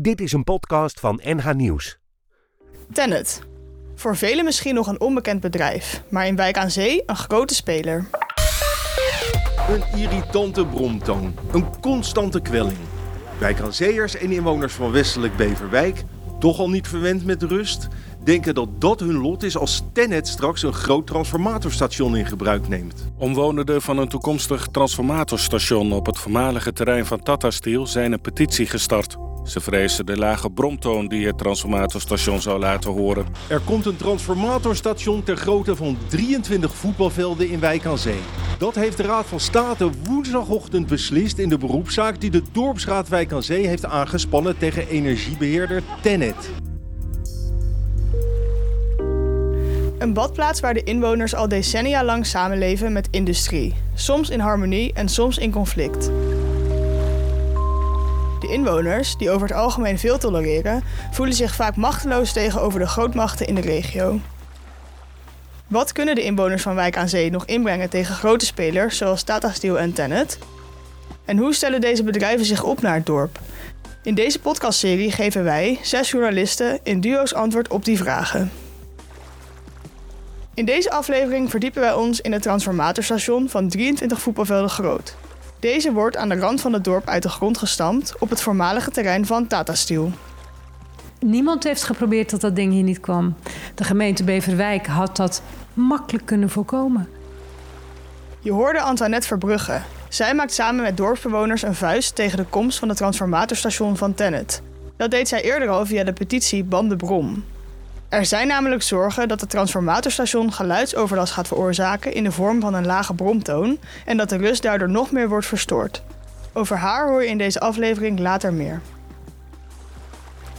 [0.00, 1.98] Dit is een podcast van NH Nieuws.
[2.92, 3.42] Tennet.
[3.94, 8.08] Voor velen misschien nog een onbekend bedrijf, maar in Wijk aan Zee een grote speler.
[9.68, 12.78] Een irritante bromtoon, een constante kwelling.
[13.38, 16.02] Wijk aan Zeeërs en inwoners van westelijk Beverwijk,
[16.38, 17.88] toch al niet verwend met rust,
[18.26, 23.08] denken dat dat hun lot is als Tennet straks een groot transformatorstation in gebruik neemt.
[23.18, 28.66] Omwonenden van een toekomstig transformatorstation op het voormalige terrein van Tata Steel zijn een petitie
[28.66, 29.16] gestart.
[29.44, 33.26] Ze vrezen de lage bromtoon die het transformatorstation zou laten horen.
[33.48, 38.20] Er komt een transformatorstation ter grootte van 23 voetbalvelden in Wijk aan Zee.
[38.58, 43.32] Dat heeft de Raad van State woensdagochtend beslist in de beroepszaak die de Dorpsraad Wijk
[43.32, 46.65] aan Zee heeft aangespannen tegen energiebeheerder Tennet.
[49.98, 53.74] Een badplaats waar de inwoners al decennia lang samenleven met industrie.
[53.94, 56.04] Soms in harmonie en soms in conflict.
[58.40, 63.46] De inwoners, die over het algemeen veel tolereren, voelen zich vaak machteloos tegenover de grootmachten
[63.46, 64.20] in de regio.
[65.66, 69.52] Wat kunnen de inwoners van Wijk aan Zee nog inbrengen tegen grote spelers zoals Tata
[69.52, 70.38] Steel en Tennet?
[71.24, 73.40] En hoe stellen deze bedrijven zich op naar het dorp?
[74.02, 78.50] In deze podcastserie geven wij, zes journalisten, in duo's antwoord op die vragen.
[80.56, 85.16] In deze aflevering verdiepen wij ons in het transformatorstation van 23 voetbalvelden groot.
[85.60, 88.90] Deze wordt aan de rand van het dorp uit de grond gestampt op het voormalige
[88.90, 90.12] terrein van Tata Steel.
[91.20, 93.34] Niemand heeft geprobeerd dat dat ding hier niet kwam.
[93.74, 95.42] De gemeente Beverwijk had dat
[95.74, 97.08] makkelijk kunnen voorkomen.
[98.40, 99.80] Je hoorde Antoinette Verbrugge.
[100.08, 104.62] Zij maakt samen met dorpsbewoners een vuist tegen de komst van het transformatorstation van Tennet.
[104.96, 107.44] Dat deed zij eerder al via de petitie Ban de Brom.
[108.08, 112.86] Er zijn namelijk zorgen dat het transformatorstation geluidsoverlast gaat veroorzaken in de vorm van een
[112.86, 116.02] lage bromtoon en dat de rust daardoor nog meer wordt verstoord.
[116.52, 118.80] Over haar hoor je in deze aflevering later meer.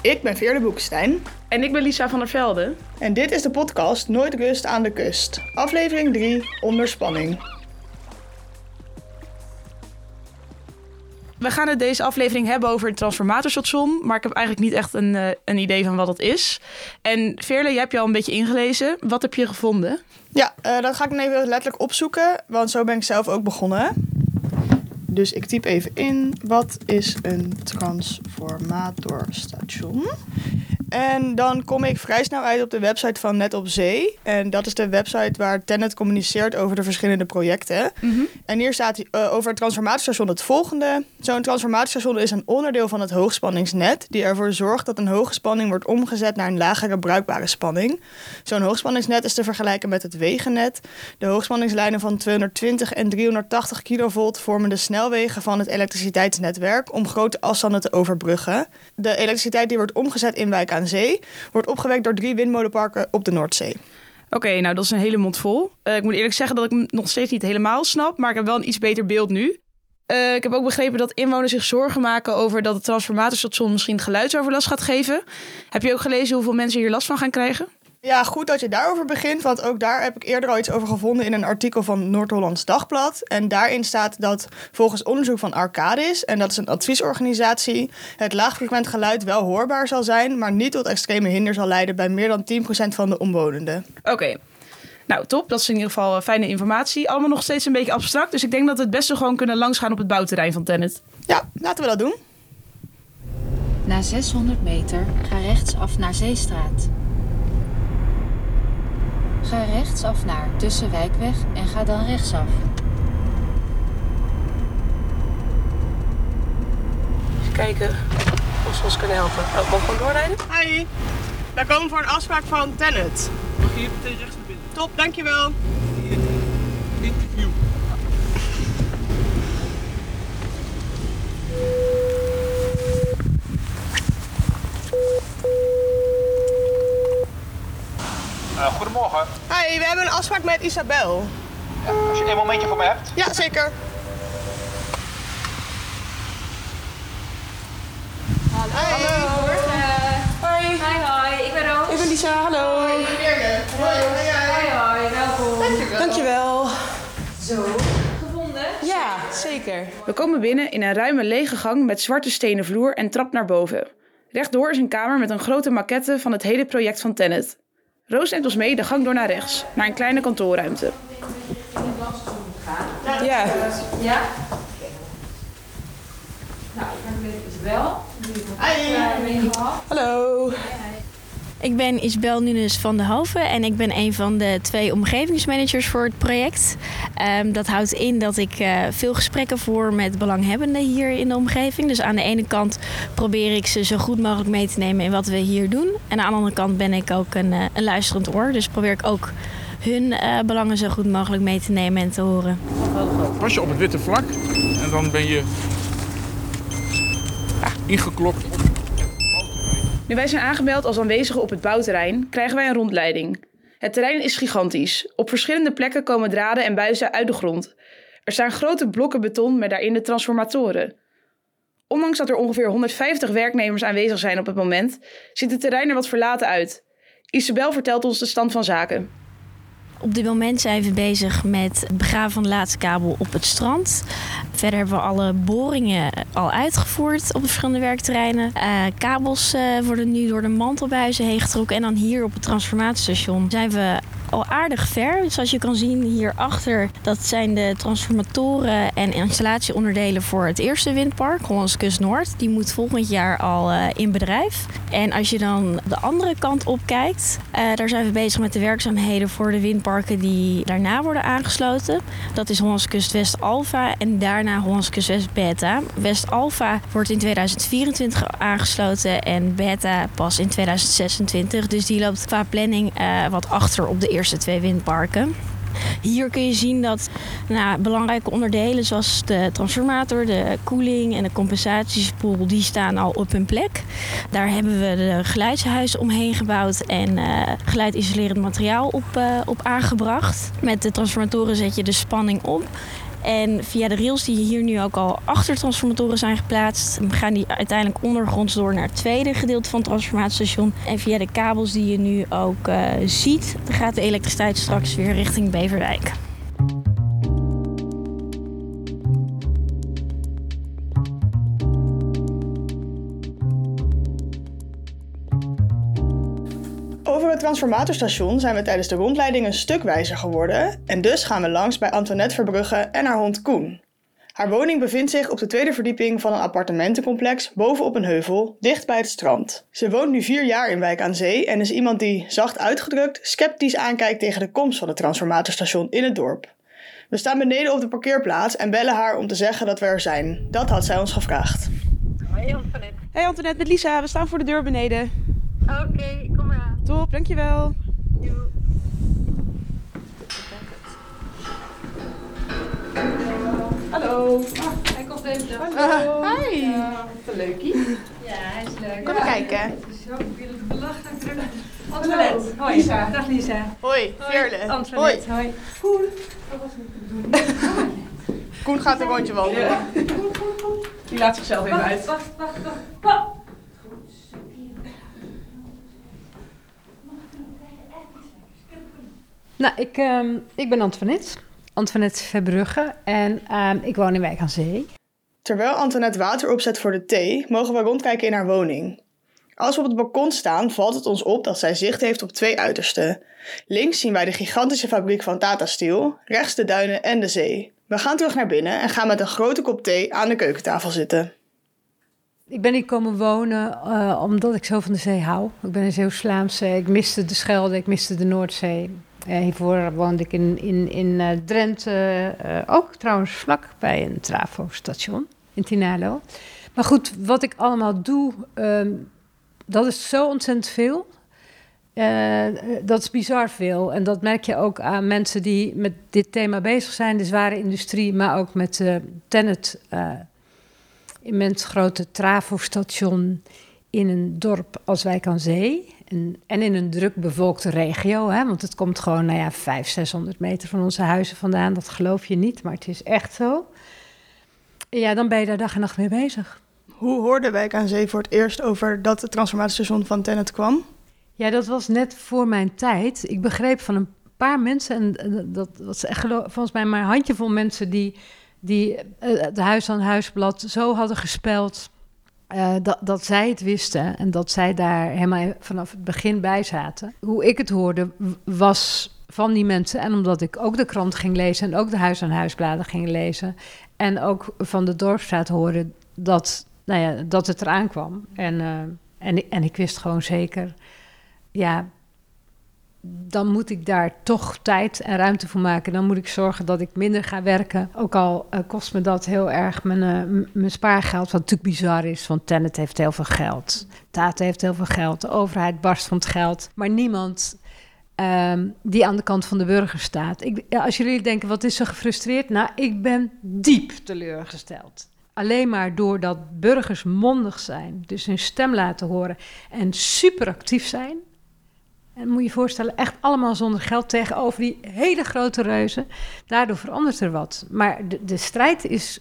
[0.02, 2.74] Ik ben Veerle Boekstein En ik ben Lisa van der Velde.
[3.00, 5.42] en dit is de podcast Nooit Rust aan de Kust.
[5.54, 7.40] Aflevering 3 Onder spanning.
[11.38, 14.00] We gaan het deze aflevering hebben over het transformatorstation.
[14.04, 16.60] Maar ik heb eigenlijk niet echt een, eh, een idee van wat het is.
[17.02, 18.98] En Veerle, jij hebt je al een beetje ingelezen.
[19.00, 20.00] Wat heb je gevonden?
[20.30, 23.94] Ja, eh, dat ga ik even letterlijk opzoeken, want zo ben ik zelf ook begonnen.
[25.06, 30.10] Dus ik typ even in, wat is een transformatorstation?
[30.90, 34.18] En dan kom ik vrij snel uit op de website van Net op Zee.
[34.24, 37.92] En dat is de website waar Tennet communiceert over de verschillende projecten.
[38.46, 41.06] En hier staat eh, over het transformatorstation het volgende.
[41.20, 44.06] Zo'n transformatorstation is een onderdeel van het hoogspanningsnet...
[44.10, 48.02] die ervoor zorgt dat een hoge spanning wordt omgezet naar een lagere bruikbare spanning.
[48.44, 50.82] Zo'n hoogspanningsnet is te vergelijken met het wegennet.
[51.18, 56.94] De hoogspanningslijnen van 220 en 380 kilovolt vormen de snelwegen van het elektriciteitsnetwerk...
[56.94, 58.68] om grote afstanden te overbruggen.
[58.96, 61.20] De elektriciteit die wordt omgezet in Wijk Zee...
[61.52, 63.76] wordt opgewekt door drie windmolenparken op de Noordzee.
[64.30, 65.72] Oké, nou dat is een hele mond vol.
[65.84, 68.18] Eh, ik moet eerlijk zeggen dat ik hem nog steeds niet helemaal snap.
[68.18, 69.60] Maar ik heb wel een iets beter beeld nu.
[70.06, 74.00] Eh, ik heb ook begrepen dat inwoners zich zorgen maken over dat het transformatorstation misschien
[74.00, 75.22] geluidsoverlast gaat geven.
[75.70, 77.68] Heb je ook gelezen hoeveel mensen hier last van gaan krijgen?
[78.02, 80.88] Ja, goed dat je daarover begint, want ook daar heb ik eerder al iets over
[80.88, 83.22] gevonden in een artikel van Noord-Hollands Dagblad.
[83.22, 88.88] En daarin staat dat volgens onderzoek van Arcadis, en dat is een adviesorganisatie, het laagfrequent
[88.88, 92.44] geluid wel hoorbaar zal zijn, maar niet tot extreme hinder zal leiden bij meer dan
[92.44, 93.86] 10% van de omwonenden.
[94.04, 94.36] Oké.
[95.06, 95.50] Nou, top.
[95.50, 97.10] Dat is in ieder geval eh, fijne informatie.
[97.10, 98.32] Allemaal nog steeds een beetje abstract.
[98.32, 101.02] Dus ik denk dat we het beste gewoon kunnen langsgaan op het bouwterrein van Tennet.
[101.26, 102.16] Ja, laten we dat doen.
[103.86, 106.90] Na 600 meter ga rechtsaf naar Zeestraat.
[109.50, 112.48] Ga rechtsaf naar Tussenwijkweg en ga dan rechtsaf.
[117.42, 117.96] Even kijken
[118.68, 119.44] of ze ons kunnen helpen.
[119.44, 120.38] Oh, mag ik gewoon doorrijden?
[120.52, 120.86] Hi,
[121.54, 123.30] wij komen voor een afspraak van Tennet.
[123.60, 124.66] Mag je hier meteen rechts naar binnen?
[124.74, 125.52] Top, dankjewel.
[139.50, 141.24] Hi, we hebben een afspraak met Isabel.
[142.10, 143.12] Als je één momentje voor me hebt.
[143.16, 143.72] Ja, zeker.
[148.52, 149.48] Hallo.
[150.42, 150.66] Hoi.
[150.66, 151.90] Hi, hoi, ik ben Roos.
[151.90, 152.80] Ik ben Lisa, hallo.
[152.80, 153.06] Hoi.
[153.78, 155.98] Hoi, hoi, welkom.
[155.98, 156.68] Dankjewel.
[157.42, 157.66] Zo,
[158.20, 158.66] gevonden?
[158.84, 159.88] Ja, zeker.
[160.06, 163.46] We komen binnen in een ruime lege gang met zwarte stenen vloer en trap naar
[163.46, 163.88] boven.
[164.32, 167.58] Rechtdoor is een kamer met een grote maquette van het hele project van Tennet.
[168.10, 170.92] Roos neemt ons mee de gang door naar rechts, naar een kleine kantoorruimte.
[173.24, 173.46] Ja,
[174.02, 174.22] Ja?
[176.74, 177.98] Nou, ik ben Isabel.
[178.20, 178.44] Die
[179.88, 180.52] Hallo.
[181.60, 185.88] Ik ben Isabel Nunes van de Hoven en ik ben een van de twee omgevingsmanagers
[185.88, 186.78] voor het project.
[187.14, 191.36] Ehm, dat houdt in dat ik eh, veel gesprekken voer met belanghebbenden hier in de
[191.36, 191.88] omgeving.
[191.88, 192.80] Dus aan de ene kant
[193.14, 195.88] probeer ik ze zo goed mogelijk mee te nemen in wat we hier doen.
[196.08, 198.52] En aan de andere kant ben ik ook een, eh, een luisterend oor.
[198.52, 199.32] Dus probeer ik ook
[199.80, 202.60] hun eh, belangen zo goed mogelijk mee te nemen en te horen.
[203.40, 204.24] Pas je op het witte vlak
[204.84, 205.44] en dan ben je
[207.62, 208.46] ja, ingeklokt.
[210.08, 213.44] Nu wij zijn aangemeld als aanwezigen op het bouwterrein, krijgen wij een rondleiding.
[213.78, 215.14] Het terrein is gigantisch.
[215.16, 217.76] Op verschillende plekken komen draden en buizen uit de grond.
[218.24, 220.96] Er staan grote blokken beton met daarin de transformatoren.
[221.88, 225.00] Ondanks dat er ongeveer 150 werknemers aanwezig zijn op het moment,
[225.34, 226.84] ziet het terrein er wat verlaten uit.
[227.30, 229.10] Isabel vertelt ons de stand van zaken.
[230.00, 233.46] Op dit moment zijn we bezig met het begraven van de laatste kabel op het
[233.46, 234.04] strand.
[234.52, 238.52] Verder hebben we alle boringen al uitgevoerd op de verschillende werkterreinen.
[238.56, 241.76] Uh, kabels uh, worden nu door de mantelbuizen heen getrokken.
[241.76, 245.32] En dan hier op het transformatiestation zijn we al aardig ver.
[245.32, 251.46] Zoals je kan zien hierachter, dat zijn de transformatoren en installatieonderdelen voor het eerste windpark,
[251.46, 252.34] Hollands Kust Noord.
[252.38, 254.66] Die moet volgend jaar al uh, in bedrijf.
[254.92, 257.38] En als je dan de andere kant op kijkt,
[257.76, 262.02] daar zijn we bezig met de werkzaamheden voor de windparken die daarna worden aangesloten.
[262.34, 265.82] Dat is Hollands Kust West Alpha en daarna Hollands Kust West Beta.
[265.94, 271.68] West Alpha wordt in 2024 aangesloten en Beta pas in 2026.
[271.68, 275.36] Dus die loopt qua planning uh, wat achter op de eerste twee windparken.
[276.02, 277.10] Hier kun je zien dat
[277.48, 283.32] nou, belangrijke onderdelen zoals de transformator, de koeling en de compensatiespoel, die staan al op
[283.32, 283.84] hun plek.
[284.30, 290.52] Daar hebben we de geluidshuis omheen gebouwd en uh, geluidisolerend materiaal op, uh, op aangebracht.
[290.62, 292.64] Met de transformatoren zet je de spanning op.
[293.28, 297.48] En via de rails die hier nu ook al achter transformatoren zijn geplaatst, gaan die
[297.48, 300.74] uiteindelijk ondergronds door naar het tweede gedeelte van het transformatiestation.
[300.86, 305.14] En via de kabels die je nu ook uh, ziet, gaat de elektriciteit straks weer
[305.14, 306.12] richting Beverwijk.
[317.48, 321.78] Transformatorstation zijn we tijdens de rondleiding een stuk wijzer geworden en dus gaan we langs
[321.78, 323.82] bij Antoinette Verbrugge en haar hond Koen.
[324.32, 328.86] Haar woning bevindt zich op de tweede verdieping van een appartementencomplex bovenop een heuvel, dicht
[328.86, 329.68] bij het strand.
[329.72, 333.20] Ze woont nu vier jaar in Wijk aan Zee en is iemand die, zacht uitgedrukt,
[333.22, 336.54] sceptisch aankijkt tegen de komst van het transformatorstation in het dorp.
[337.10, 340.00] We staan beneden op de parkeerplaats en bellen haar om te zeggen dat we er
[340.00, 340.48] zijn.
[340.52, 341.70] Dat had zij ons gevraagd.
[342.32, 342.96] Hoi Antoinette.
[343.12, 344.02] Hey Antoinette, met Lisa.
[344.02, 345.12] We staan voor de deur beneden.
[345.62, 346.37] Oké, okay.
[346.88, 347.74] Top, dankjewel.
[348.20, 348.34] Jo.
[353.90, 354.44] Hallo.
[354.60, 355.80] Ah, hij komt even door.
[355.80, 356.22] Hallo.
[356.22, 356.62] Uh, hi.
[356.62, 356.92] Ja,
[357.26, 357.76] wat een leukie.
[358.26, 359.06] Ja, hij is leuk.
[359.06, 359.24] Kom ja.
[359.24, 359.80] kijken.
[360.08, 360.16] Zo
[360.68, 361.40] belachelijk druk.
[361.90, 362.52] Antoinette.
[362.58, 362.76] Hoi.
[362.76, 363.10] Lisa.
[363.10, 363.76] Dag Lisa.
[363.80, 364.72] Hoi, Veerle.
[364.72, 365.32] Antoinette.
[365.32, 365.54] Hoi.
[365.82, 366.02] Koen.
[366.50, 366.72] Wat was
[367.32, 367.86] het
[368.64, 369.68] Koen gaat een rondje wandelen.
[369.68, 369.80] Ja.
[371.10, 372.06] Die laat zichzelf even uit.
[372.06, 372.78] Wacht, wacht, wacht.
[373.02, 373.37] wacht.
[379.58, 381.38] Nou, ik, um, ik ben Antoinette.
[381.74, 384.86] Antoinette Verbrugge en um, ik woon in Wijk aan Zee.
[385.42, 389.02] Terwijl Antoinette water opzet voor de thee, mogen we rondkijken in haar woning.
[389.56, 392.32] Als we op het balkon staan, valt het ons op dat zij zicht heeft op
[392.32, 393.22] twee uitersten.
[393.68, 397.72] Links zien wij de gigantische fabriek van Tata Steel, rechts de duinen en de zee.
[397.86, 400.90] We gaan terug naar binnen en gaan met een grote kop thee aan de keukentafel
[400.90, 401.34] zitten.
[402.48, 405.50] Ik ben hier komen wonen uh, omdat ik zo van de zee hou.
[405.64, 406.68] Ik ben een Zeeuws-Vlaamse.
[406.68, 409.00] Ik miste de Schelde, ik miste de Noordzee.
[409.28, 414.20] Uh, hiervoor woonde ik in, in, in uh, Drenthe, uh, ook trouwens vlak bij een
[414.20, 416.22] trafostation in Tinalo.
[416.74, 419.12] Maar goed, wat ik allemaal doe, um,
[419.66, 421.08] dat is zo ontzettend veel.
[422.82, 423.94] Dat is bizar veel.
[423.94, 427.58] En dat merk je ook aan mensen die met dit thema bezig zijn, de zware
[427.58, 428.96] industrie, maar ook met uh,
[429.28, 430.12] Tennet, uh,
[431.22, 433.44] immens grote trafostation
[433.90, 435.96] in een dorp als Wijk aan Zee.
[436.08, 439.88] En, en in een druk bevolkte regio, hè, want het komt gewoon, nou ja, 500,
[439.88, 441.74] 600 meter van onze huizen vandaan.
[441.74, 443.66] Dat geloof je niet, maar het is echt zo.
[444.90, 446.62] Ja, dan ben je daar dag en nacht mee bezig.
[446.92, 450.86] Hoe hoorde Wijk aan Zee voor het eerst over dat het transformatiestation van Tennet kwam?
[451.36, 453.30] Ja, dat was net voor mijn tijd.
[453.30, 457.50] Ik begreep van een paar mensen, en dat was echt volgens mij maar een handjevol
[457.50, 458.16] mensen die,
[458.60, 461.90] die het Huis aan Huisblad zo hadden gespeld.
[462.56, 466.64] Uh, dat, dat zij het wisten en dat zij daar helemaal vanaf het begin bij
[466.64, 467.14] zaten.
[467.20, 468.10] Hoe ik het hoorde
[468.44, 470.00] was van die mensen.
[470.00, 473.10] En omdat ik ook de krant ging lezen en ook de Huis aan Huisbladen ging
[473.10, 473.56] lezen.
[473.96, 478.26] En ook van de Dorpstraat horen dat nou ja, dat het eraan kwam.
[478.34, 478.80] En, uh,
[479.18, 480.74] en, en ik wist gewoon zeker,
[481.52, 481.90] ja,
[483.10, 485.94] dan moet ik daar toch tijd en ruimte voor maken.
[485.94, 487.90] Dan moet ik zorgen dat ik minder ga werken.
[487.96, 492.06] Ook al uh, kost me dat heel erg mijn, uh, mijn spaargeld, wat natuurlijk bizar
[492.06, 492.28] is.
[492.28, 493.88] Want Tennet heeft heel veel geld.
[494.12, 495.22] Tata heeft heel veel geld.
[495.22, 496.70] De overheid barst van het geld.
[496.76, 497.60] Maar niemand
[498.16, 500.44] um, die aan de kant van de burger staat.
[500.44, 502.50] Ik, als jullie denken, wat is ze gefrustreerd?
[502.50, 505.08] Nou, ik ben diep teleurgesteld.
[505.34, 509.38] Alleen maar doordat burgers mondig zijn, dus hun stem laten horen
[509.72, 511.18] en super actief zijn.
[512.18, 516.08] En moet je je voorstellen, echt allemaal zonder geld tegenover die hele grote reuzen.
[516.46, 517.66] Daardoor verandert er wat.
[517.70, 519.20] Maar de, de strijd is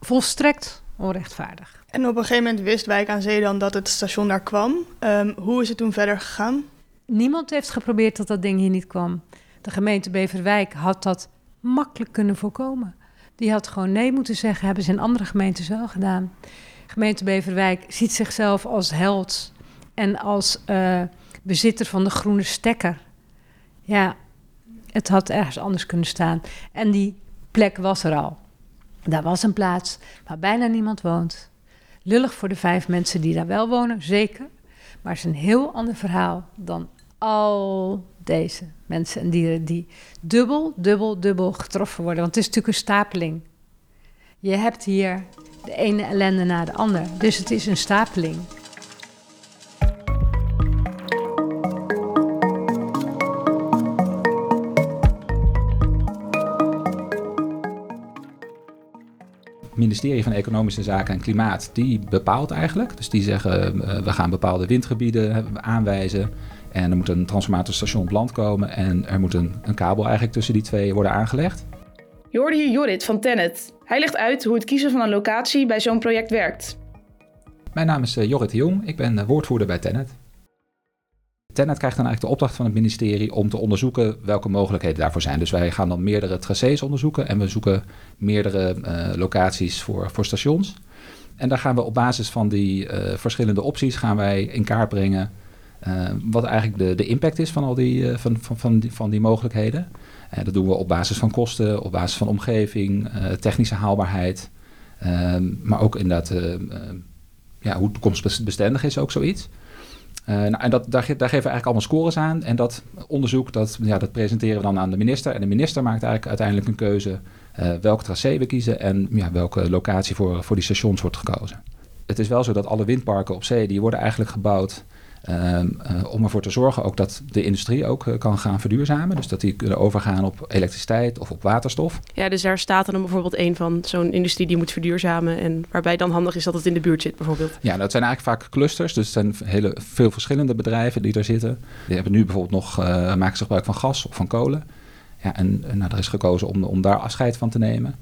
[0.00, 1.84] volstrekt onrechtvaardig.
[1.90, 4.76] En op een gegeven moment wist Wijk aan Zee dan dat het station daar kwam.
[5.00, 6.64] Um, hoe is het toen verder gegaan?
[7.06, 9.20] Niemand heeft geprobeerd dat dat ding hier niet kwam.
[9.60, 11.28] De gemeente Beverwijk had dat
[11.60, 12.94] makkelijk kunnen voorkomen.
[13.34, 16.32] Die had gewoon nee moeten zeggen, hebben ze in andere gemeentes wel gedaan.
[16.86, 19.52] Gemeente Beverwijk ziet zichzelf als held
[19.94, 21.02] en als uh,
[21.44, 23.00] bezitter van de groene stekker.
[23.80, 24.16] Ja,
[24.90, 26.42] het had ergens anders kunnen staan.
[26.72, 27.16] En die
[27.50, 28.36] plek was er al.
[29.04, 31.50] Daar was een plaats waar bijna niemand woont.
[32.02, 34.46] Lullig voor de vijf mensen die daar wel wonen, zeker.
[35.02, 39.86] Maar het is een heel ander verhaal dan al deze mensen en dieren die
[40.20, 42.22] dubbel, dubbel, dubbel getroffen worden.
[42.22, 43.42] Want het is natuurlijk een stapeling.
[44.38, 45.24] Je hebt hier
[45.64, 47.06] de ene ellende na de ander.
[47.18, 48.36] Dus het is een stapeling.
[59.76, 62.96] Ministerie van Economische Zaken en Klimaat, die bepaalt eigenlijk.
[62.96, 66.30] Dus die zeggen, uh, we gaan bepaalde windgebieden aanwijzen.
[66.72, 68.68] En er moet een transformatorstation op land komen.
[68.68, 71.66] En er moet een, een kabel eigenlijk tussen die twee worden aangelegd.
[72.30, 73.72] Je hoorde hier Jorrit van Tennet.
[73.84, 76.78] Hij legt uit hoe het kiezen van een locatie bij zo'n project werkt.
[77.72, 78.86] Mijn naam is uh, Jorrit de Jong.
[78.88, 80.10] Ik ben uh, woordvoerder bij Tennet.
[81.54, 85.22] Tennet krijgt dan eigenlijk de opdracht van het ministerie om te onderzoeken welke mogelijkheden daarvoor
[85.22, 85.38] zijn.
[85.38, 87.82] Dus wij gaan dan meerdere tracés onderzoeken en we zoeken
[88.16, 90.74] meerdere uh, locaties voor, voor stations.
[91.36, 95.30] En daar gaan we op basis van die verschillende opties gaan wij in kaart brengen
[95.88, 99.20] uh, wat eigenlijk de, de impact is van al die, van, van, van, van die
[99.20, 99.88] mogelijkheden.
[100.38, 103.08] Uh, dat doen we op basis van kosten, op basis van omgeving,
[103.40, 104.50] technische haalbaarheid.
[105.62, 106.34] Maar ook inderdaad
[107.60, 109.48] ja, hoe toekomstbestendig is ook zoiets.
[110.24, 112.42] Nou, en dat, daar, geven we eigenlijk allemaal scores aan.
[112.42, 115.34] En dat onderzoek dat, ja, dat presenteren we dan aan de minister.
[115.34, 117.18] En de minister maakt eigenlijk uiteindelijk een keuze
[117.80, 121.62] welke tracé we kiezen en ja, welke locatie voor, voor die stations wordt gekozen.
[122.06, 124.84] Het is wel zo dat alle windparken op zee die worden eigenlijk gebouwd
[125.30, 129.16] Um, uh, om ervoor te zorgen ook dat de industrie ook uh, kan gaan verduurzamen.
[129.16, 132.00] Dus dat die kunnen overgaan op elektriciteit of op waterstof.
[132.14, 135.38] Ja, dus daar staat dan bijvoorbeeld een van zo'n industrie die moet verduurzamen.
[135.38, 137.58] En waarbij dan handig is dat het in de buurt zit bijvoorbeeld.
[137.60, 138.92] Ja, dat zijn eigenlijk vaak clusters.
[138.92, 141.58] Dus het zijn hele, veel verschillende bedrijven die daar zitten.
[141.86, 144.64] Die hebben nu bijvoorbeeld nog, uh, maken ze gebruik van gas of van kolen.
[145.22, 147.94] Ja, en nou, er is gekozen om, om daar afscheid van te nemen.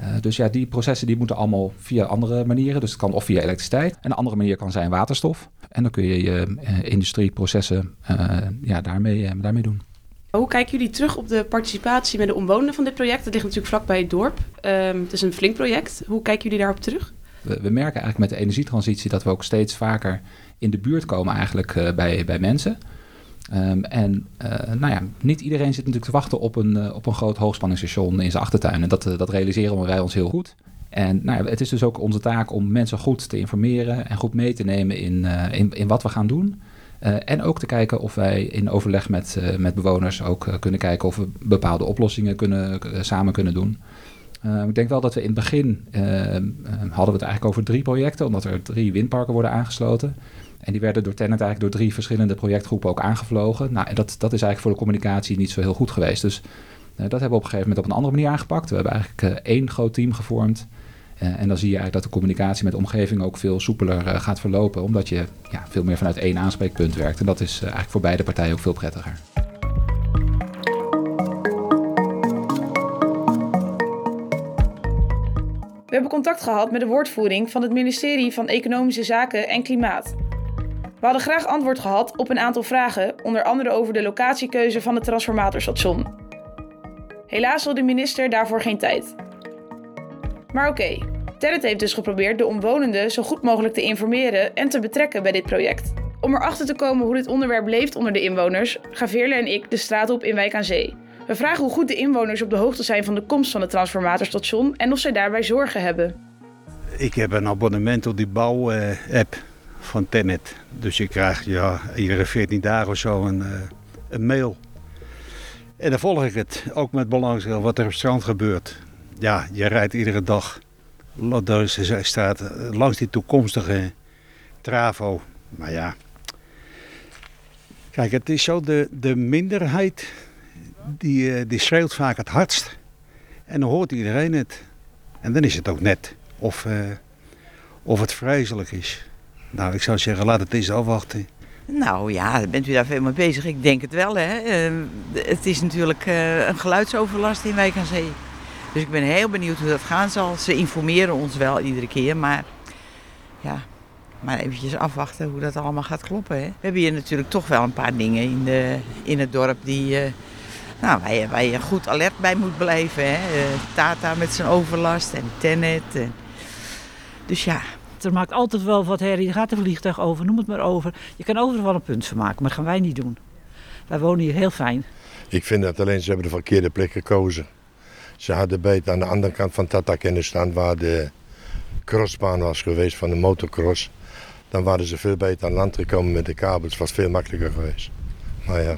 [0.00, 2.80] Uh, dus ja, die processen die moeten allemaal via andere manieren.
[2.80, 3.94] Dus het kan of via elektriciteit.
[4.00, 5.48] En een andere manier kan zijn waterstof.
[5.72, 9.82] En dan kun je je uh, industrieprocessen uh, ja, daarmee, daarmee doen.
[10.30, 13.24] Hoe kijken jullie terug op de participatie met de omwonenden van dit project?
[13.24, 14.38] Het ligt natuurlijk vlakbij het dorp.
[14.62, 16.02] Um, het is een flink project.
[16.06, 17.12] Hoe kijken jullie daarop terug?
[17.40, 20.20] We, we, merken eigenlijk met de energietransitie dat we ook steeds vaker
[20.58, 22.78] in de buurt komen eigenlijk bij, bij mensen.
[23.54, 27.06] Um, en uh, nou ja, niet iedereen zit natuurlijk te wachten op een, uh, op
[27.06, 28.82] een groot hoogspanningsstation in zijn achtertuin.
[28.82, 30.54] En dat, dat realiseren wij ons heel goed.
[30.92, 34.34] En nou het is dus ook onze taak om mensen goed te informeren en goed
[34.34, 36.60] mee te nemen in, in, in, wat we gaan doen.
[37.24, 41.16] en ook te kijken of wij in overleg met, met bewoners ook kunnen kijken of
[41.16, 43.78] we bepaalde oplossingen kunnen, samen kunnen doen.
[44.68, 45.84] ik denk wel dat we in het begin
[46.90, 50.14] hadden we het eigenlijk over drie projecten, omdat er drie windparken worden aangesloten.
[50.62, 53.72] En die werden door Tennet eigenlijk door drie verschillende projectgroepen ook aangevlogen.
[53.72, 56.22] Nou, en dat, dat is eigenlijk voor de communicatie niet zo heel goed geweest.
[56.22, 56.42] Dus
[56.96, 58.68] dat hebben we op een gegeven moment op een andere manier aangepakt.
[58.68, 60.68] We hebben eigenlijk één groot team gevormd.
[61.22, 64.20] Uh, en dan zie je eigenlijk dat de communicatie met de omgeving ook veel soepeler
[64.20, 64.82] gaat verlopen.
[64.82, 67.20] Omdat je ja, veel meer vanuit één aanspreekpunt werkt.
[67.20, 69.18] En dat is eigenlijk voor beide partijen ook veel prettiger.
[75.86, 80.14] We hebben contact gehad met de woordvoering van het ministerie van Economische Zaken en Klimaat.
[81.00, 84.94] We hadden graag antwoord gehad op een aantal vragen, onder andere over de locatiekeuze van
[84.94, 86.06] het transformatorstation.
[87.26, 89.14] Helaas wil de minister daarvoor geen tijd.
[90.52, 90.98] Maar oké,
[91.42, 95.32] Tennet heeft dus geprobeerd de omwonenden zo goed mogelijk te informeren en te betrekken bij
[95.32, 95.92] dit project.
[96.20, 99.70] Om erachter te komen hoe dit onderwerp leeft onder de inwoners, gaan Veerle en ik
[99.70, 100.94] de straat op in Wijk aan Zee.
[101.26, 103.70] We vragen hoe goed de inwoners op de hoogte zijn van de komst van het
[103.70, 106.30] transformatorstation en of zij daarbij zorgen hebben
[106.96, 109.36] ik heb een abonnement op die bouw-app
[109.80, 110.56] van Tenet.
[110.70, 113.48] Dus je krijgt ja, iedere 14 dagen of zo een, eh,
[114.08, 114.56] een mail.
[115.76, 118.78] En dan volg ik het, ook met belangstelling wat er op het strand gebeurt.
[119.18, 120.60] Ja, je rijdt iedere dag
[121.14, 123.92] dus staat eh, langs die toekomstige
[124.60, 125.22] travo.
[125.48, 125.94] Maar ja,
[127.90, 130.12] kijk, het is zo, de, de minderheid
[130.84, 132.78] die, eh, die schreeuwt vaak het hardst.
[133.44, 134.62] En dan hoort iedereen het.
[135.20, 136.74] En dan is het ook net of, uh,
[137.82, 139.06] of het vreselijk is.
[139.50, 141.28] Nou, ik zou zeggen, laat het eens afwachten.
[141.66, 143.44] Nou ja, bent u daar veel mee bezig?
[143.44, 144.68] Ik denk het wel, hè.
[144.70, 146.06] Uh, het is natuurlijk
[146.46, 148.12] een geluidsoverlast in Wijk aan Zee.
[148.72, 150.36] Dus ik ben heel benieuwd hoe dat gaan zal.
[150.36, 152.44] Ze informeren ons wel iedere keer, maar
[153.40, 153.62] ja,
[154.20, 156.36] maar eventjes afwachten hoe dat allemaal gaat kloppen.
[156.36, 156.46] Hè.
[156.46, 160.04] We hebben hier natuurlijk toch wel een paar dingen in, de, in het dorp die,
[160.04, 160.10] uh,
[160.80, 163.04] nou, waar, je, waar je goed alert bij moet blijven.
[163.04, 163.36] Hè.
[163.36, 165.82] Uh, Tata met zijn overlast en Tenet.
[165.92, 166.12] En...
[167.26, 167.60] Dus ja.
[168.02, 169.28] Er maakt altijd wel wat herrie.
[169.28, 170.94] Er gaat een vliegtuig over, noem het maar over.
[171.16, 173.18] Je kan overal een punt van maken, maar dat gaan wij niet doen.
[173.86, 174.84] Wij wonen hier heel fijn.
[175.28, 177.46] Ik vind dat alleen ze hebben de verkeerde plek gekozen.
[178.22, 181.10] Ze hadden beter aan de andere kant van Tata kunnen staan waar de
[181.84, 183.90] crossbaan was geweest van de motocross.
[184.48, 186.76] Dan waren ze veel beter aan land gekomen met de kabels.
[186.76, 187.90] Was veel makkelijker geweest.
[188.46, 188.76] Maar ja,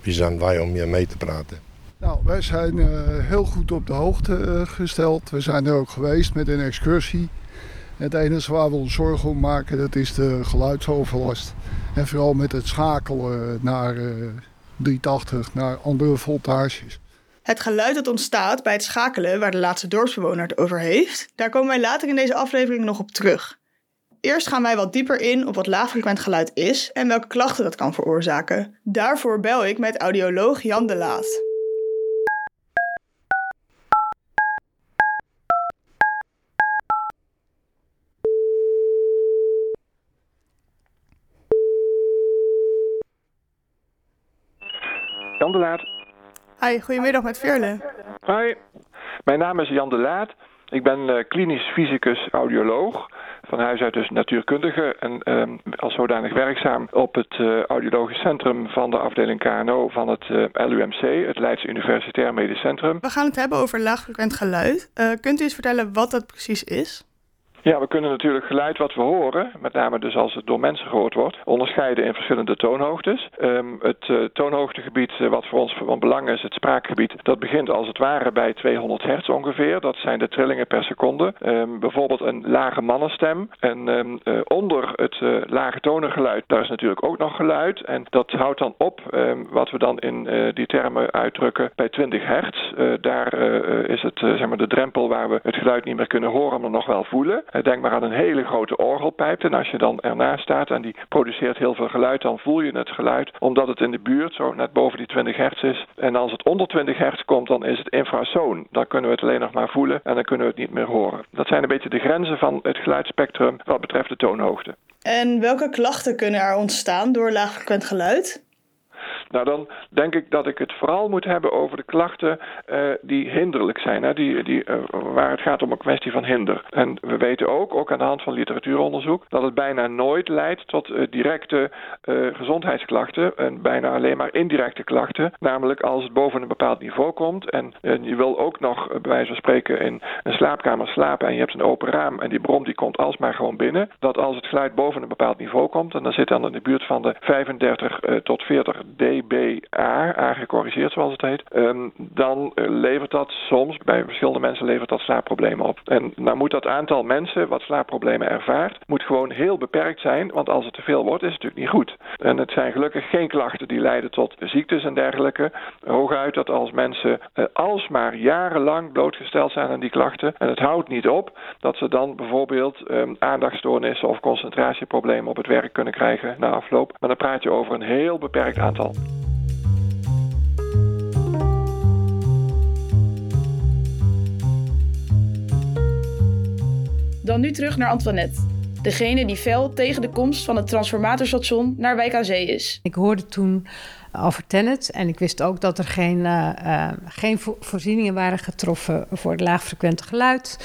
[0.00, 1.58] wie zijn wij om hier mee te praten?
[1.98, 5.30] Nou, wij zijn uh, heel goed op de hoogte uh, gesteld.
[5.30, 7.28] We zijn er ook geweest met een excursie.
[7.96, 11.54] Het enige waar we ons zorgen om maken, dat is de geluidsoverlast.
[11.94, 14.28] En vooral met het schakelen naar uh,
[14.76, 17.00] 380, naar andere voltages.
[17.48, 21.50] Het geluid dat ontstaat bij het schakelen waar de laatste dorpsbewoner het over heeft, daar
[21.50, 23.58] komen wij later in deze aflevering nog op terug.
[24.20, 27.74] Eerst gaan wij wat dieper in op wat laagfrequent geluid is en welke klachten dat
[27.74, 28.78] kan veroorzaken.
[28.82, 31.42] Daarvoor bel ik met audioloog Jan de Laat.
[45.38, 45.97] Jan de Laat.
[46.60, 47.80] Hi, goedemiddag met Veerle.
[48.20, 48.56] Hoi,
[49.24, 50.30] mijn naam is Jan de Laat.
[50.68, 53.08] Ik ben uh, klinisch fysicus audioloog.
[53.42, 58.68] Van huis uit dus natuurkundige en uh, als zodanig werkzaam op het uh, audiologisch centrum
[58.68, 62.98] van de afdeling KNO van het uh, LUMC, het Leids Universitair Medisch Centrum.
[63.00, 64.90] We gaan het hebben over laagfrequent geluid.
[65.20, 67.07] kunt u eens vertellen wat dat precies is?
[67.68, 70.86] Ja, we kunnen natuurlijk geluid wat we horen, met name dus als het door mensen
[70.86, 73.28] gehoord wordt, onderscheiden in verschillende toonhoogtes.
[73.40, 77.70] Um, het uh, toonhoogtegebied uh, wat voor ons van belang is, het spraakgebied, dat begint
[77.70, 79.80] als het ware bij 200 hertz ongeveer.
[79.80, 81.34] Dat zijn de trillingen per seconde.
[81.42, 83.48] Um, bijvoorbeeld een lage mannenstem.
[83.60, 87.80] En um, uh, onder het lage tonengeluid, daar is natuurlijk ook nog geluid.
[87.80, 89.00] En dat houdt dan op,
[89.50, 92.72] wat we dan in die termen uitdrukken, bij 20 hertz.
[93.00, 93.34] daar
[93.88, 96.70] is het zeg maar de drempel waar we het geluid niet meer kunnen horen, maar
[96.70, 97.44] nog wel voelen.
[97.62, 99.44] Denk maar aan een hele grote orgelpijp.
[99.44, 102.78] En als je dan ernaast staat en die produceert heel veel geluid, dan voel je
[102.78, 103.30] het geluid.
[103.38, 105.86] Omdat het in de buurt zo net boven die 20 hertz is.
[105.96, 108.66] En als het onder 20 hertz komt, dan is het infrasoon.
[108.70, 110.86] Dan kunnen we het alleen nog maar voelen en dan kunnen we het niet meer
[110.86, 111.24] horen.
[111.30, 114.74] Dat zijn een beetje de grenzen van het geluidsspectrum wat betreft de toonhoogte.
[115.02, 118.46] En welke klachten kunnen er ontstaan door laagfrequent geluid?
[119.28, 122.38] Nou, dan denk ik dat ik het vooral moet hebben over de klachten
[122.70, 124.02] uh, die hinderlijk zijn.
[124.02, 124.14] Hè?
[124.14, 126.64] Die, die, uh, waar het gaat om een kwestie van hinder.
[126.70, 130.68] En we weten ook, ook aan de hand van literatuuronderzoek, dat het bijna nooit leidt
[130.68, 131.70] tot uh, directe
[132.32, 133.36] gezondheidsklachten.
[133.36, 135.32] En bijna alleen maar indirecte klachten.
[135.38, 137.50] Namelijk als het boven een bepaald niveau komt.
[137.50, 141.26] En je wil ook nog, bij wijze van spreken, in een slaapkamer slapen.
[141.26, 142.20] En je hebt een open raam.
[142.20, 143.90] En die brom die komt alsmaar gewoon binnen.
[143.98, 145.94] Dat als het geluid boven een bepaald niveau komt.
[145.94, 150.92] En dan zit dan in de buurt van de 35 tot 40 dB DBA, aangecorrigeerd
[150.92, 155.66] zoals het heet, um, dan uh, levert dat soms, bij verschillende mensen levert dat slaapproblemen
[155.66, 155.80] op.
[155.84, 160.48] En nou moet dat aantal mensen wat slaapproblemen ervaart, moet gewoon heel beperkt zijn, want
[160.48, 161.96] als het te veel wordt is het natuurlijk niet goed.
[162.16, 165.52] En het zijn gelukkig geen klachten die leiden tot ziektes en dergelijke.
[165.86, 170.88] Hooguit dat als mensen uh, alsmaar jarenlang blootgesteld zijn aan die klachten en het houdt
[170.88, 176.36] niet op, dat ze dan bijvoorbeeld um, aandachtstoornissen of concentratieproblemen op het werk kunnen krijgen
[176.38, 176.96] na afloop.
[177.00, 178.77] Maar dan praat je over een heel beperkt aantal.
[187.22, 188.40] Dan nu terug naar Antoinette.
[188.82, 192.80] Degene die fel tegen de komst van het transformatorstation naar Wijk aan Zee is.
[192.82, 193.66] Ik hoorde toen
[194.12, 199.06] over Tennet en ik wist ook dat er geen, uh, uh, geen voorzieningen waren getroffen
[199.12, 200.58] voor het laagfrequente geluid.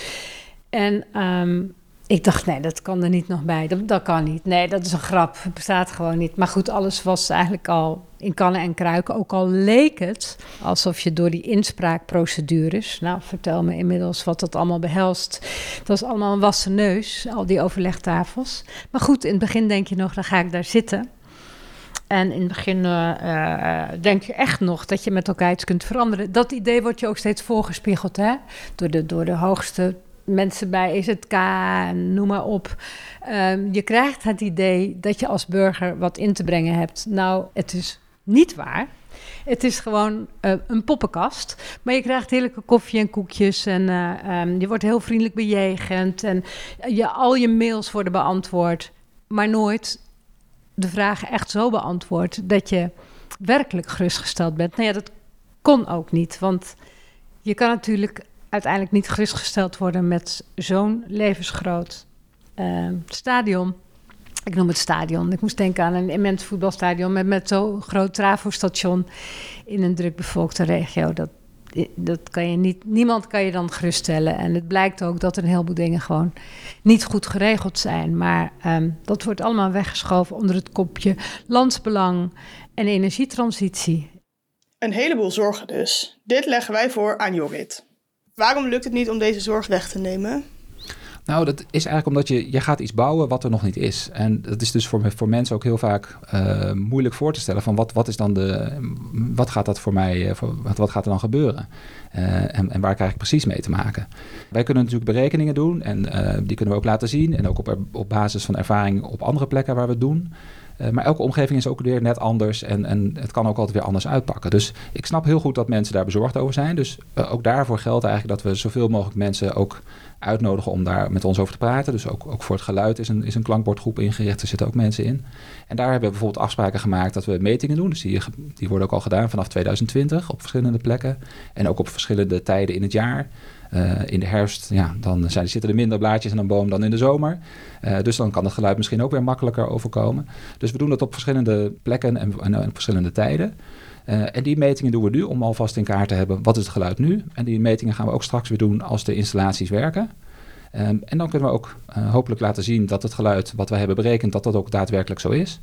[0.70, 1.74] En um,
[2.14, 3.68] Ik dacht, nee, dat kan er niet nog bij.
[3.68, 4.46] Dat, dat kan niet.
[4.46, 5.38] Nee, dat is een grap.
[5.40, 6.36] Het bestaat gewoon niet.
[6.36, 9.16] Maar goed, alles was eigenlijk al in kannen en kruiken.
[9.16, 13.00] Ook al leek het alsof je door die inspraakprocedures...
[13.00, 15.48] Nou, vertel me inmiddels wat dat allemaal behelst.
[15.84, 18.64] Dat is allemaal een wassen neus, al die overlegtafels.
[18.92, 21.10] Maar goed, in het begin denk je nog, dan ga ik daar zitten...
[22.08, 25.84] En in het begin uh, denk je echt nog dat je met elkaar iets kunt
[25.84, 26.32] veranderen.
[26.32, 28.36] Dat idee wordt je ook steeds voorgespiegeld, hè?
[28.76, 31.34] Door de, door de hoogste mensen bij EZK,
[31.94, 32.76] noem maar op.
[33.30, 37.06] Um, je krijgt het idee dat je als burger wat in te brengen hebt.
[37.10, 38.88] Nou, het is niet waar.
[39.46, 41.80] Het is gewoon uh, een poppenkast.
[41.82, 43.66] Maar je krijgt heerlijke koffie en koekjes.
[43.66, 46.24] En uh, um, je wordt heel vriendelijk bejegend.
[46.24, 46.44] En
[46.88, 48.92] je, al je mails worden beantwoord.
[49.28, 50.00] Maar nooit
[50.74, 52.90] de vragen echt zo beantwoord dat je
[53.40, 54.76] werkelijk gerustgesteld bent.
[54.76, 55.12] Nou ja, dat
[55.62, 56.40] kon ook niet.
[56.40, 56.76] Want
[57.42, 62.06] je kan natuurlijk uiteindelijk niet gerustgesteld worden met zo'n levensgroot
[62.56, 63.76] uh, stadion.
[64.44, 65.32] Ik noem het stadion.
[65.32, 69.08] Ik moest denken aan een immens voetbalstadion met, met zo'n groot trafostation
[69.66, 71.14] in een drukbevolkte regio.
[71.14, 71.30] Dat,
[71.96, 74.38] dat kan je niet, niemand kan je dan geruststellen.
[74.38, 76.34] En het blijkt ook dat een heleboel dingen gewoon
[76.82, 78.18] niet goed geregeld zijn.
[78.18, 81.16] Maar um, dat wordt allemaal weggeschoven onder het kopje
[81.48, 82.34] landsbelang
[82.74, 84.12] en energietransitie.
[84.78, 86.20] Een heleboel zorgen dus.
[86.24, 87.92] Dit leggen wij voor aan Jorrit.
[88.34, 90.44] Waarom lukt het niet om deze zorg weg te nemen?
[91.26, 94.10] Nou, dat is eigenlijk omdat je, je gaat iets bouwen wat er nog niet is.
[94.14, 97.62] En dat is dus voor, voor mensen ook heel vaak uh, moeilijk voor te stellen
[97.62, 98.78] van wat, wat is dan de,
[99.12, 101.68] wat gaat dat voor mij, uh, voor, wat, wat gaat er dan gebeuren?
[102.16, 104.08] Uh, en, en waar krijg ik precies mee te maken?
[104.50, 106.02] Wij kunnen natuurlijk berekeningen doen en
[106.46, 107.38] die kunnen we ook laten zien.
[107.38, 110.34] En ook op, op basis van ervaring op andere plekken waar we het doen.
[110.78, 113.76] Uh, maar elke omgeving is ook weer net anders en, en het kan ook altijd
[113.76, 114.50] weer anders uitpakken.
[114.52, 116.76] Dus ik snap heel goed dat mensen daar bezorgd over zijn.
[116.76, 119.82] Dus uh, ook daarvoor geldt eigenlijk dat we zoveel mogelijk mensen ook
[120.20, 121.94] uitnodigen om daar met ons over te praten.
[121.94, 124.42] Dus ook, ook voor het geluid is een, is een klankbordgroep ingericht.
[124.42, 125.26] Er zitten ook mensen in.
[125.68, 127.90] En daar hebben we bijvoorbeeld afspraken gemaakt dat we metingen doen.
[127.90, 128.20] Dus die,
[128.56, 131.18] die worden ook al gedaan vanaf 2020 op verschillende plekken.
[131.54, 133.28] En ook op verschillende tijden in het jaar.
[133.74, 136.84] Uh, in de herfst, ja, dan zijn, zitten er minder blaadjes aan een boom dan
[136.84, 137.38] in de zomer.
[137.86, 140.28] Uh, dus dan kan het geluid misschien ook weer makkelijker overkomen.
[140.58, 143.54] Dus we doen dat op verschillende plekken en, en, en verschillende tijden.
[144.06, 146.72] En die metingen doen we nu om alvast in kaart te hebben wat is het
[146.72, 147.24] geluid nu.
[147.34, 150.10] En die metingen gaan we ook straks weer doen als de installaties werken.
[150.76, 151.76] Um, en dan kunnen we ook
[152.12, 155.30] hopelijk laten zien dat het geluid wat we hebben berekend, dat dat ook daadwerkelijk zo
[155.30, 155.58] is.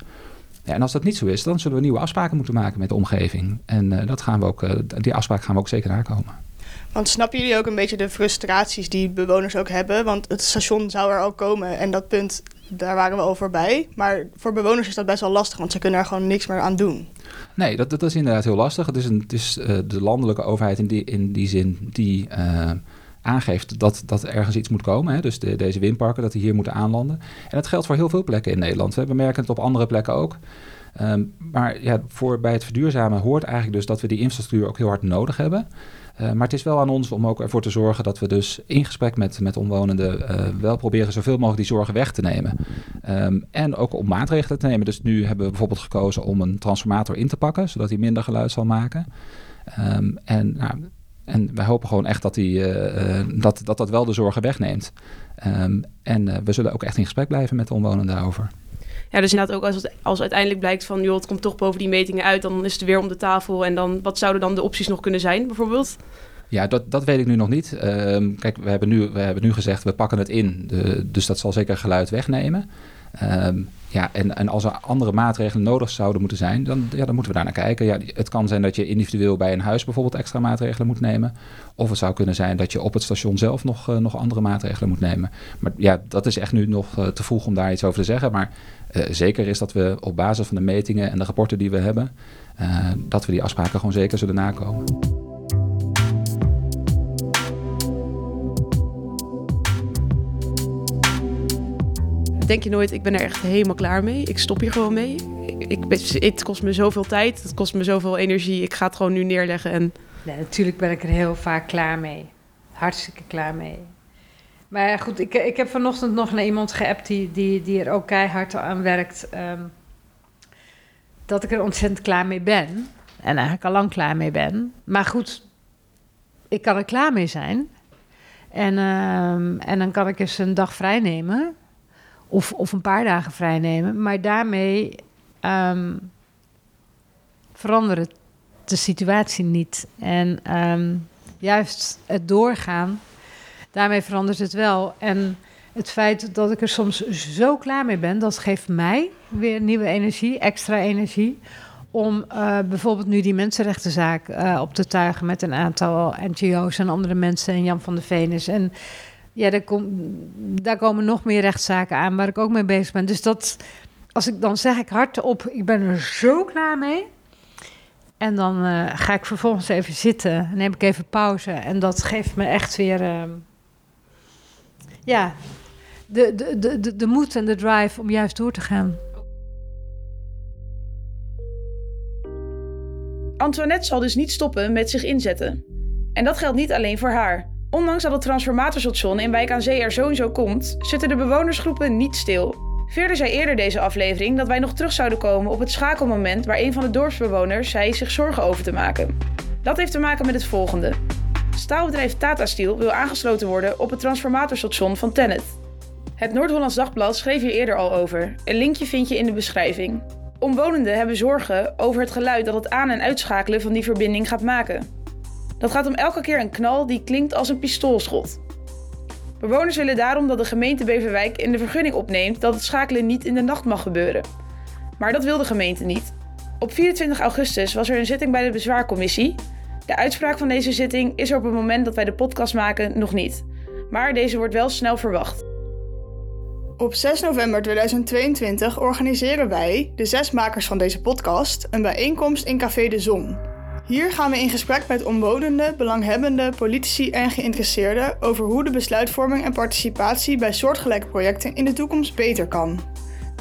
[0.63, 2.89] Ja, en als dat niet zo is, dan zullen we nieuwe afspraken moeten maken met
[2.89, 3.57] de omgeving.
[3.65, 4.65] En dat gaan we ook,
[5.03, 6.33] die afspraak gaan we ook zeker nakomen.
[6.93, 10.05] Want snappen jullie ook een beetje de frustraties die bewoners ook hebben?
[10.05, 13.87] Want het station zou er al komen en dat punt, daar waren we al voorbij.
[13.95, 16.59] Maar voor bewoners is dat best wel lastig, want ze kunnen er gewoon niks meer
[16.59, 17.07] aan doen.
[17.53, 18.85] Nee, dat, dat is inderdaad heel lastig.
[18.85, 22.27] Het is, een, het is uh, de landelijke overheid in die, in die zin die
[22.37, 22.71] uh,
[23.21, 25.13] aangeeft dat, dat ergens iets moet komen.
[25.13, 25.21] Hè?
[25.21, 27.19] Dus de, deze windparken, dat die hier moeten aanlanden.
[27.19, 28.95] En dat geldt voor heel veel plekken in Nederland.
[28.95, 30.37] We merken het op andere plekken ook.
[31.01, 34.77] Um, maar ja, voor, bij het verduurzamen hoort eigenlijk dus dat we die infrastructuur ook
[34.77, 35.67] heel hard nodig hebben.
[36.21, 38.59] Uh, maar het is wel aan ons om ook ervoor te zorgen dat we dus
[38.65, 42.57] in gesprek met, met omwonenden uh, wel proberen zoveel mogelijk die zorgen weg te nemen.
[43.09, 44.85] Um, en ook om maatregelen te nemen.
[44.85, 48.23] Dus nu hebben we bijvoorbeeld gekozen om een transformator in te pakken, zodat hij minder
[48.23, 49.05] geluid zal maken.
[49.79, 50.89] Um, en, nou,
[51.25, 54.93] en wij hopen gewoon echt dat, die, uh, dat, dat dat wel de zorgen wegneemt.
[55.47, 58.47] Um, en we zullen ook echt in gesprek blijven met de omwonenden daarover.
[59.11, 61.01] Ja, dus inderdaad ook als, als uiteindelijk blijkt van...
[61.01, 62.41] joh, het komt toch boven die metingen uit...
[62.41, 63.65] dan is het weer om de tafel.
[63.65, 65.97] En dan, wat zouden dan de opties nog kunnen zijn, bijvoorbeeld?
[66.47, 67.77] Ja, dat, dat weet ik nu nog niet.
[67.83, 70.63] Um, kijk, we hebben, nu, we hebben nu gezegd, we pakken het in.
[70.67, 72.69] De, dus dat zal zeker geluid wegnemen.
[73.23, 77.15] Um, ja, en, en als er andere maatregelen nodig zouden moeten zijn, dan, ja, dan
[77.15, 77.85] moeten we daar naar kijken.
[77.85, 81.33] Ja, het kan zijn dat je individueel bij een huis bijvoorbeeld extra maatregelen moet nemen.
[81.75, 84.41] Of het zou kunnen zijn dat je op het station zelf nog, uh, nog andere
[84.41, 85.31] maatregelen moet nemen.
[85.59, 88.05] Maar ja, dat is echt nu nog uh, te vroeg om daar iets over te
[88.05, 88.31] zeggen.
[88.31, 88.51] Maar
[88.91, 91.77] uh, zeker is dat we op basis van de metingen en de rapporten die we
[91.77, 92.11] hebben,
[93.07, 95.20] dat we die afspraken gewoon zeker zullen nakomen.
[102.51, 104.23] Denk je nooit, ik ben er echt helemaal klaar mee.
[104.23, 105.15] Ik stop hier gewoon mee.
[105.57, 105.85] Ik,
[106.23, 108.63] het kost me zoveel tijd, het kost me zoveel energie.
[108.63, 109.71] Ik ga het gewoon nu neerleggen.
[109.71, 109.93] En...
[110.23, 112.29] Natuurlijk ben ik er heel vaak klaar mee.
[112.71, 113.79] Hartstikke klaar mee.
[114.67, 118.07] Maar goed, ik, ik heb vanochtend nog naar iemand geappt die, die, die er ook
[118.07, 119.27] keihard aan werkt.
[119.33, 119.71] Um,
[121.25, 122.87] dat ik er ontzettend klaar mee ben.
[123.21, 124.73] En eigenlijk al lang klaar mee ben.
[124.83, 125.47] Maar goed,
[126.47, 127.67] ik kan er klaar mee zijn.
[128.49, 131.55] En, um, en dan kan ik eens een dag vrij nemen.
[132.31, 134.01] Of, of een paar dagen vrij nemen.
[134.01, 134.95] Maar daarmee
[135.41, 136.11] um,
[137.53, 138.13] verandert
[138.63, 139.87] de situatie niet.
[139.99, 142.99] En um, juist het doorgaan,
[143.71, 144.93] daarmee verandert het wel.
[144.97, 145.37] En
[145.73, 149.85] het feit dat ik er soms zo klaar mee ben, dat geeft mij weer nieuwe
[149.85, 151.39] energie, extra energie.
[151.91, 156.89] Om uh, bijvoorbeeld nu die mensenrechtenzaak uh, op te tuigen met een aantal NGO's en
[156.89, 158.47] andere mensen en Jan van de Venus.
[158.47, 158.73] En
[159.33, 160.09] ja, daar, kom,
[160.61, 163.05] daar komen nog meer rechtszaken aan waar ik ook mee bezig ben.
[163.05, 163.57] Dus dat,
[164.11, 167.07] als ik dan zeg ik hardop, ik ben er zo klaar mee.
[168.17, 171.51] En dan uh, ga ik vervolgens even zitten, neem ik even pauze.
[171.51, 173.23] En dat geeft me echt weer, uh,
[175.03, 175.33] ja,
[176.05, 178.95] de, de, de, de, de moed en de drive om juist door te gaan.
[183.37, 185.63] Antoinette zal dus niet stoppen met zich inzetten.
[186.13, 187.50] En dat geldt niet alleen voor haar.
[187.71, 192.15] Ondanks dat het transformatorstation in Wijk aan Zee er zo komt, zitten de bewonersgroepen niet
[192.15, 192.55] stil.
[192.87, 196.57] Verder zei eerder deze aflevering dat wij nog terug zouden komen op het schakelmoment waar
[196.57, 199.17] een van de dorpsbewoners zei zich zorgen over te maken.
[199.63, 200.91] Dat heeft te maken met het volgende.
[201.55, 205.43] Staalbedrijf Tata Steel wil aangesloten worden op het transformatorstation van Tennet.
[206.15, 208.35] Het Noord-Hollands Dagblad schreef hier eerder al over.
[208.45, 210.01] Een linkje vind je in de beschrijving.
[210.39, 214.41] Omwonenden hebben zorgen over het geluid dat het aan- en uitschakelen van die verbinding gaat
[214.41, 215.00] maken.
[215.61, 218.39] Dat gaat om elke keer een knal die klinkt als een pistoolschot.
[219.39, 223.25] Bewoners willen daarom dat de gemeente Beverwijk in de vergunning opneemt dat het schakelen niet
[223.25, 224.23] in de nacht mag gebeuren.
[224.99, 226.13] Maar dat wil de gemeente niet.
[226.59, 229.35] Op 24 augustus was er een zitting bij de bezwaarcommissie.
[229.85, 232.99] De uitspraak van deze zitting is er op het moment dat wij de podcast maken
[232.99, 233.43] nog niet.
[233.89, 235.43] Maar deze wordt wel snel verwacht.
[236.77, 242.57] Op 6 november 2022 organiseren wij, de zes makers van deze podcast, een bijeenkomst in
[242.57, 243.50] Café de Zon.
[243.91, 249.43] Hier gaan we in gesprek met omwonenden, belanghebbenden, politici en geïnteresseerden over hoe de besluitvorming
[249.43, 252.79] en participatie bij soortgelijke projecten in de toekomst beter kan.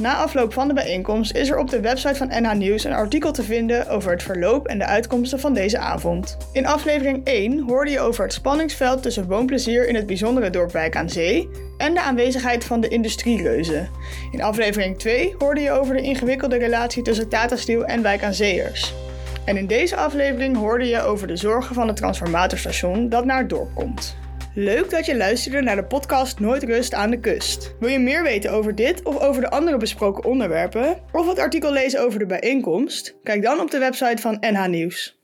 [0.00, 3.32] Na afloop van de bijeenkomst is er op de website van NH Nieuws een artikel
[3.32, 6.36] te vinden over het verloop en de uitkomsten van deze avond.
[6.52, 10.96] In aflevering 1 hoorde je over het spanningsveld tussen woonplezier in het bijzondere dorp Wijk
[10.96, 13.90] aan Zee en de aanwezigheid van de industriereuzen.
[14.30, 18.34] In aflevering 2 hoorde je over de ingewikkelde relatie tussen Tata Steel en Wijk aan
[18.34, 18.94] Zeeërs.
[19.50, 23.48] En in deze aflevering hoorde je over de zorgen van het transformatorstation dat naar het
[23.48, 24.16] dorp komt.
[24.54, 27.74] Leuk dat je luisterde naar de podcast Nooit Rust aan de Kust.
[27.80, 31.00] Wil je meer weten over dit of over de andere besproken onderwerpen?
[31.12, 33.16] Of het artikel lezen over de bijeenkomst?
[33.22, 35.19] Kijk dan op de website van NH Nieuws.